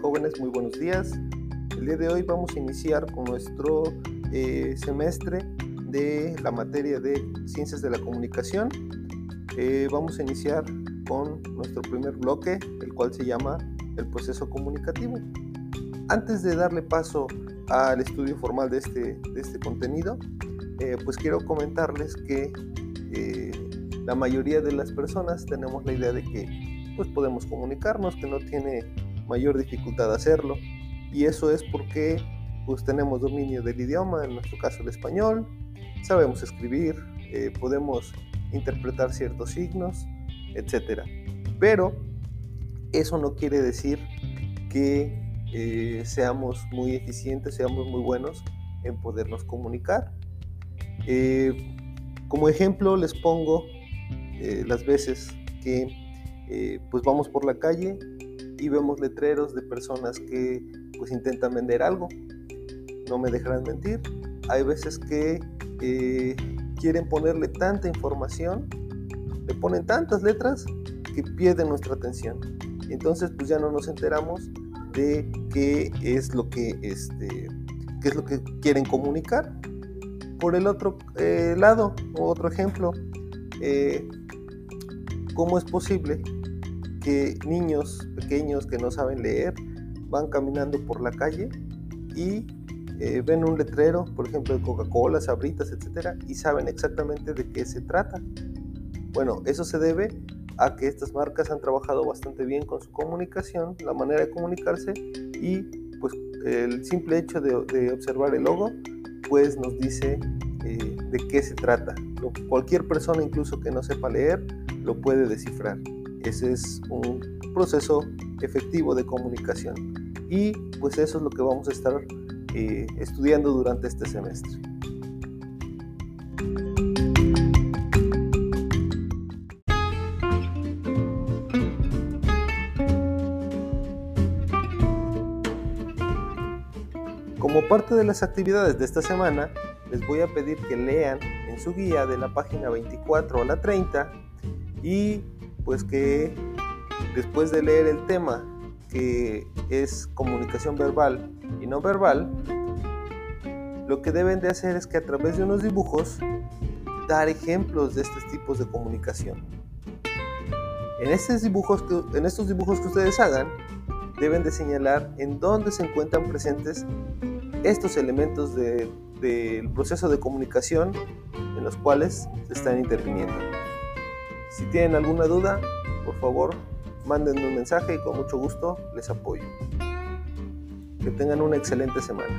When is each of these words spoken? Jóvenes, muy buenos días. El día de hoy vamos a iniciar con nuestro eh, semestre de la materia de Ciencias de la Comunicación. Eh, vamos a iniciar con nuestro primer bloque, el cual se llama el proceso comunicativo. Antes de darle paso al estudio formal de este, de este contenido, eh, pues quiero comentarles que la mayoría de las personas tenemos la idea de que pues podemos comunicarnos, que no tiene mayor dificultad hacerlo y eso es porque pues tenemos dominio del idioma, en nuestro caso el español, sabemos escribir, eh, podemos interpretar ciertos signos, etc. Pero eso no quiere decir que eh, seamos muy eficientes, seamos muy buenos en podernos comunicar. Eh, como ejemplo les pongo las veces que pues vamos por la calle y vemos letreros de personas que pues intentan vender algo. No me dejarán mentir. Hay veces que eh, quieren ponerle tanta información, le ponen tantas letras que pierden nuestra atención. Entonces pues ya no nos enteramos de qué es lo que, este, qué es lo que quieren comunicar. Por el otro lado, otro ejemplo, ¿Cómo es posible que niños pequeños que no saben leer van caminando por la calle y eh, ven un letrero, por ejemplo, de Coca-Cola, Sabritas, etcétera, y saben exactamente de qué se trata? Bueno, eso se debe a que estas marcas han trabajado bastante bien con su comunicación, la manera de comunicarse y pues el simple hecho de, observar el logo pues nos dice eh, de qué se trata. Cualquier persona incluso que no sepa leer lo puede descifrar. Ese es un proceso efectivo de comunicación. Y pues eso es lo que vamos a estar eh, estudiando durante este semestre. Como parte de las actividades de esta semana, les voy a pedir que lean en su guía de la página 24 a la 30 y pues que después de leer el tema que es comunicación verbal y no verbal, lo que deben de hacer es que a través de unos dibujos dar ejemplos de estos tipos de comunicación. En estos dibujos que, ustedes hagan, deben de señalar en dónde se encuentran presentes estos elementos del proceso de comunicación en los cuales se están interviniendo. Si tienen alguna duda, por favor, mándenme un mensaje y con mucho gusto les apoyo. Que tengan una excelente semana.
Jóvenes, 0.00 0.38
muy 0.40 0.50
buenos 0.50 0.78
días. 0.78 1.12
El 1.70 1.86
día 1.86 1.96
de 1.96 2.08
hoy 2.08 2.22
vamos 2.22 2.54
a 2.54 2.58
iniciar 2.58 3.10
con 3.12 3.24
nuestro 3.24 3.84
eh, 4.32 4.74
semestre 4.76 5.38
de 5.88 6.36
la 6.42 6.50
materia 6.50 7.00
de 7.00 7.24
Ciencias 7.46 7.80
de 7.82 7.90
la 7.90 7.98
Comunicación. 7.98 8.68
Eh, 9.56 9.88
vamos 9.90 10.18
a 10.18 10.22
iniciar 10.22 10.64
con 11.08 11.42
nuestro 11.54 11.82
primer 11.82 12.12
bloque, 12.12 12.58
el 12.82 12.92
cual 12.94 13.14
se 13.14 13.24
llama 13.24 13.58
el 13.96 14.06
proceso 14.08 14.50
comunicativo. 14.50 15.18
Antes 16.08 16.42
de 16.42 16.56
darle 16.56 16.82
paso 16.82 17.26
al 17.68 18.00
estudio 18.00 18.36
formal 18.36 18.68
de 18.68 18.78
este, 18.78 19.14
de 19.14 19.40
este 19.40 19.58
contenido, 19.58 20.18
eh, 20.80 20.96
pues 21.04 21.16
quiero 21.16 21.44
comentarles 21.44 22.16
que 22.16 22.52
la 24.04 24.14
mayoría 24.14 24.60
de 24.60 24.72
las 24.72 24.92
personas 24.92 25.46
tenemos 25.46 25.84
la 25.86 25.92
idea 25.92 26.12
de 26.12 26.22
que 26.22 26.92
pues 26.96 27.08
podemos 27.08 27.46
comunicarnos, 27.46 28.14
que 28.16 28.26
no 28.26 28.38
tiene 28.38 28.84
mayor 29.26 29.58
dificultad 29.58 30.12
hacerlo 30.14 30.56
y 31.12 31.24
eso 31.24 31.50
es 31.50 31.62
porque 31.64 32.20
pues 32.66 32.84
tenemos 32.84 33.20
dominio 33.20 33.62
del 33.62 33.80
idioma, 33.80 34.24
en 34.24 34.34
nuestro 34.34 34.58
caso 34.58 34.82
el 34.82 34.88
español, 34.88 35.46
sabemos 36.02 36.42
escribir, 36.42 36.96
eh, 37.32 37.52
podemos 37.58 38.12
interpretar 38.52 39.12
ciertos 39.12 39.50
signos, 39.52 40.04
etc. 40.54 41.02
Pero 41.60 41.94
eso 42.92 43.18
no 43.18 43.34
quiere 43.34 43.62
decir 43.62 44.00
que 44.68 45.16
eh, 45.54 46.02
seamos 46.04 46.66
muy 46.72 46.96
eficientes, 46.96 47.54
seamos 47.54 47.86
muy 47.86 48.02
buenos 48.02 48.42
en 48.82 49.00
podernos 49.00 49.44
comunicar. 49.44 50.12
Eh, 51.06 51.76
como 52.28 52.48
ejemplo 52.48 52.96
les 52.96 53.14
pongo 53.14 53.64
las 54.66 54.84
veces 54.84 55.34
que 55.62 55.88
pues 56.90 57.02
vamos 57.04 57.26
por 57.26 57.46
la 57.46 57.54
calle 57.58 57.98
y 58.58 58.68
vemos 58.68 59.00
letreros 59.00 59.54
de 59.54 59.62
personas 59.62 60.18
que 60.18 60.64
pues 60.98 61.10
intentan 61.10 61.54
vender 61.54 61.82
algo. 61.82 62.08
No 63.08 63.18
me 63.18 63.30
dejarán 63.30 63.62
mentir. 63.64 64.00
Hay 64.48 64.62
veces 64.62 64.98
que 64.98 65.40
eh, 65.80 66.36
quieren 66.80 67.08
ponerle 67.08 67.48
tanta 67.48 67.88
información, 67.88 68.68
le 69.46 69.54
ponen 69.54 69.84
tantas 69.86 70.22
letras 70.22 70.64
que 71.14 71.22
pierden 71.22 71.68
nuestra 71.68 71.94
atención. 71.94 72.38
Entonces 72.88 73.30
pues 73.36 73.48
ya 73.48 73.58
no 73.58 73.70
nos 73.70 73.88
enteramos 73.88 74.50
de 74.92 75.30
qué 75.52 75.92
es 76.02 76.34
lo 76.34 76.48
que, 76.48 76.78
este, 76.82 77.48
qué 78.00 78.08
es 78.08 78.14
lo 78.14 78.24
que 78.24 78.40
quieren 78.60 78.84
comunicar. 78.84 79.52
Por 80.40 80.54
el 80.54 80.66
otro 80.66 80.98
lado, 81.56 81.94
otro 82.18 82.48
ejemplo, 82.48 82.92
¿Cómo 85.34 85.58
es 85.58 85.64
posible 85.64 86.22
que 87.06 87.38
niños 87.46 88.04
pequeños 88.16 88.66
que 88.66 88.78
no 88.78 88.90
saben 88.90 89.22
leer 89.22 89.54
van 90.08 90.26
caminando 90.26 90.84
por 90.84 91.00
la 91.00 91.12
calle 91.12 91.48
y 92.16 92.44
eh, 92.98 93.22
ven 93.24 93.44
un 93.44 93.56
letrero, 93.56 94.06
por 94.16 94.26
ejemplo, 94.26 94.58
de 94.58 94.62
Coca-Cola, 94.64 95.20
Sabritas, 95.20 95.70
etcétera, 95.70 96.16
y 96.26 96.34
saben 96.34 96.66
exactamente 96.66 97.32
de 97.32 97.48
qué 97.52 97.64
se 97.64 97.80
trata? 97.82 98.20
Bueno, 99.12 99.40
eso 99.46 99.62
se 99.62 99.78
debe 99.78 100.20
a 100.58 100.74
que 100.74 100.88
estas 100.88 101.12
marcas 101.12 101.48
han 101.52 101.60
trabajado 101.60 102.04
bastante 102.04 102.44
bien 102.44 102.66
con 102.66 102.82
su 102.82 102.90
comunicación, 102.90 103.76
la 103.84 103.92
manera 103.92 104.22
de 104.22 104.30
comunicarse 104.30 104.92
y 105.40 105.62
pues 106.00 106.12
el 106.44 106.84
simple 106.84 107.18
hecho 107.18 107.40
de, 107.40 107.92
observar 107.92 108.34
el 108.34 108.42
logo 108.42 108.72
pues 109.28 109.56
nos 109.56 109.78
dice 109.78 110.18
eh, 110.64 110.96
de 111.12 111.28
qué 111.28 111.40
se 111.40 111.54
trata. 111.54 111.94
Cualquier 112.48 112.88
persona 112.88 113.22
incluso 113.22 113.60
que 113.60 113.70
no 113.70 113.84
sepa 113.84 114.10
leer 114.10 114.44
lo 114.82 115.00
puede 115.00 115.28
descifrar. 115.28 115.78
Ese 116.26 116.50
es 116.50 116.80
un 116.90 117.38
proceso 117.54 118.04
efectivo 118.42 118.96
de 118.96 119.06
comunicación. 119.06 119.76
Y 120.28 120.50
pues 120.80 120.98
eso 120.98 121.18
es 121.18 121.22
lo 121.22 121.30
que 121.30 121.40
vamos 121.40 121.68
a 121.68 121.70
estar 121.70 121.94
eh, 122.52 122.88
estudiando 122.98 123.52
durante 123.52 123.86
este 123.86 124.08
semestre. 124.08 124.50
Como 137.38 137.68
parte 137.68 137.94
de 137.94 138.02
las 138.02 138.24
actividades 138.24 138.80
de 138.80 138.84
esta 138.84 139.00
semana, 139.00 139.48
les 139.92 140.04
voy 140.08 140.22
a 140.22 140.26
pedir 140.34 140.58
que 140.68 140.76
lean 140.76 141.20
en 141.22 141.60
su 141.60 141.72
guía 141.72 142.04
de 142.04 142.18
la 142.18 142.34
página 142.34 142.68
24 142.68 143.42
a 143.42 143.44
la 143.44 143.60
30 143.60 144.12
y 144.82 145.22
pues 145.66 145.82
que 145.82 146.32
después 147.14 147.50
de 147.50 147.60
leer 147.60 147.86
el 147.88 148.06
tema 148.06 148.44
que 148.88 149.46
es 149.68 150.06
comunicación 150.14 150.76
verbal 150.76 151.28
y 151.60 151.66
no 151.66 151.82
verbal, 151.82 152.30
lo 153.88 154.00
que 154.00 154.12
deben 154.12 154.40
de 154.40 154.48
hacer 154.48 154.76
es 154.76 154.86
que 154.86 154.96
a 154.96 155.04
través 155.04 155.36
de 155.36 155.42
unos 155.42 155.62
dibujos 155.62 156.18
dar 157.08 157.28
ejemplos 157.28 157.96
de 157.96 158.02
estos 158.02 158.26
tipos 158.28 158.58
de 158.58 158.66
comunicación. 158.66 159.44
En 161.00 161.10
estos 161.10 161.42
dibujos 161.42 161.82
que, 161.82 162.86
ustedes 162.86 163.20
hagan, 163.20 163.48
deben 164.20 164.44
de 164.44 164.52
señalar 164.52 165.12
en 165.18 165.40
dónde 165.40 165.72
se 165.72 165.84
encuentran 165.84 166.28
presentes 166.28 166.86
estos 167.64 167.96
elementos 167.96 168.54
del 168.54 169.70
proceso 169.74 170.08
de 170.08 170.20
comunicación 170.20 170.92
en 171.34 171.64
los 171.64 171.76
cuales 171.76 172.28
se 172.46 172.52
están 172.52 172.78
interviniendo. 172.78 173.34
Si 174.56 174.64
tienen 174.64 174.94
alguna 174.94 175.26
duda, 175.26 175.60
por 176.06 176.18
favor, 176.18 176.54
mándenme 177.04 177.46
un 177.46 177.56
mensaje 177.56 177.96
y 177.96 177.98
con 177.98 178.16
mucho 178.16 178.38
gusto 178.38 178.78
les 178.94 179.10
apoyo. 179.10 179.42
Que 180.98 181.10
tengan 181.10 181.42
una 181.42 181.56
excelente 181.56 182.00
semana. 182.00 182.34